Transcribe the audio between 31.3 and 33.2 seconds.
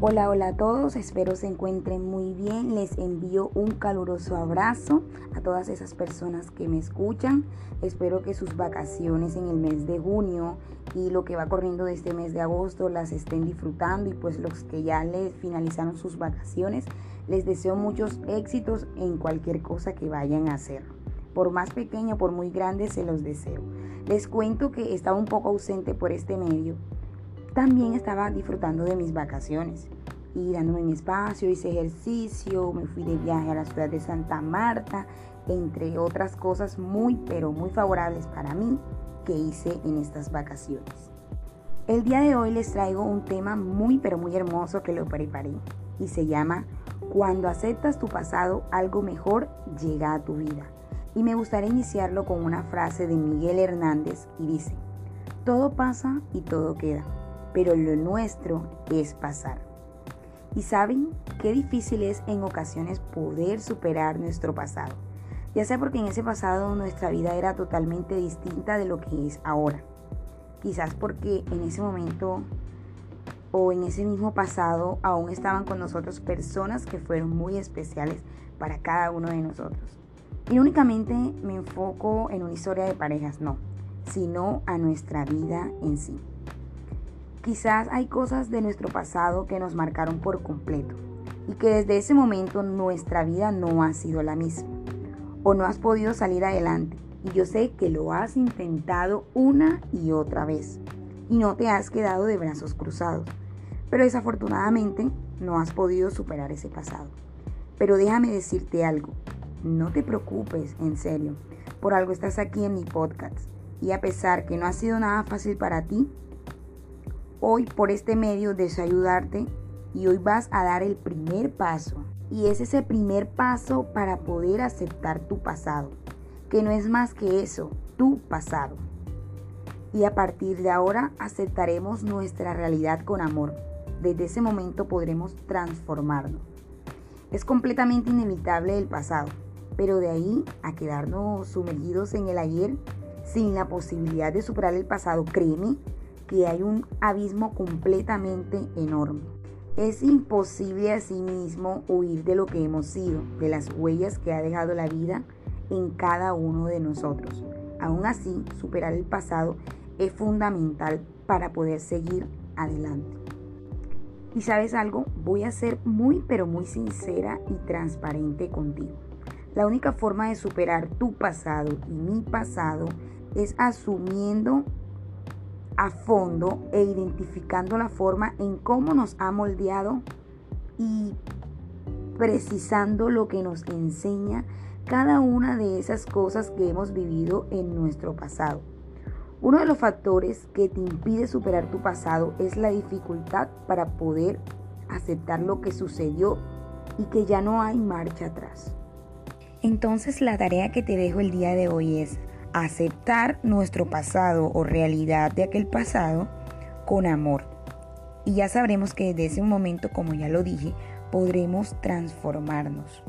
hice ejercicio, me fui de